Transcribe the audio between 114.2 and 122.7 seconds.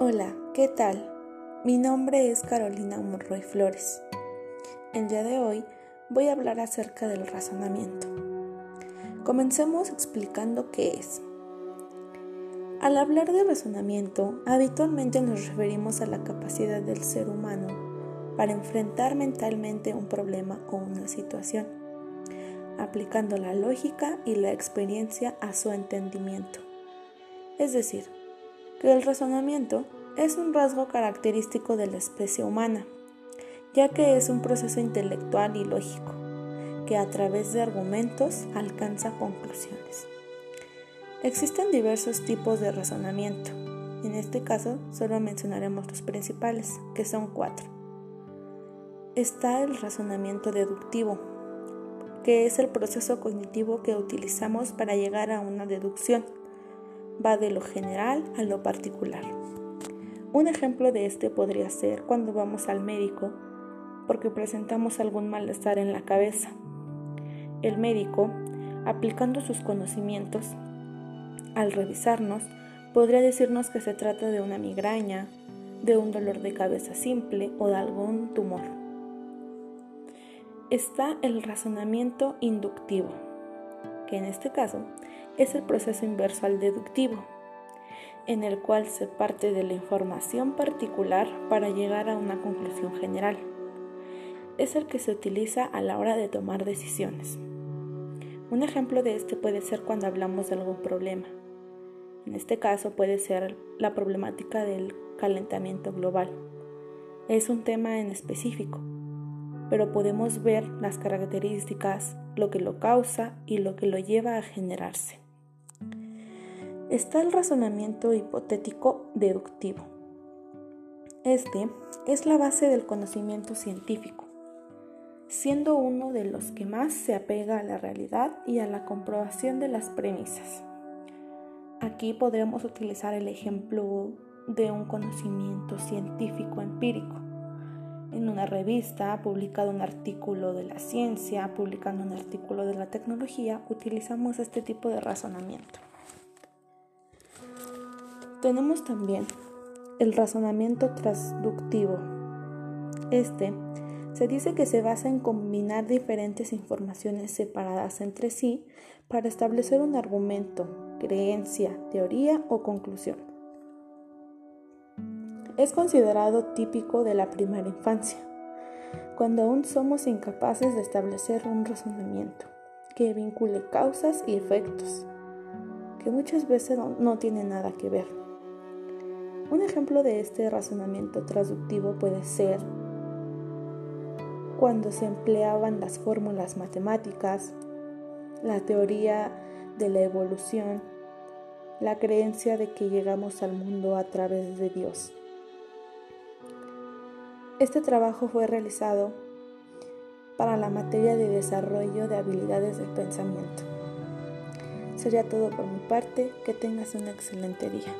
a generarse. Está el razonamiento hipotético deductivo. Este es la base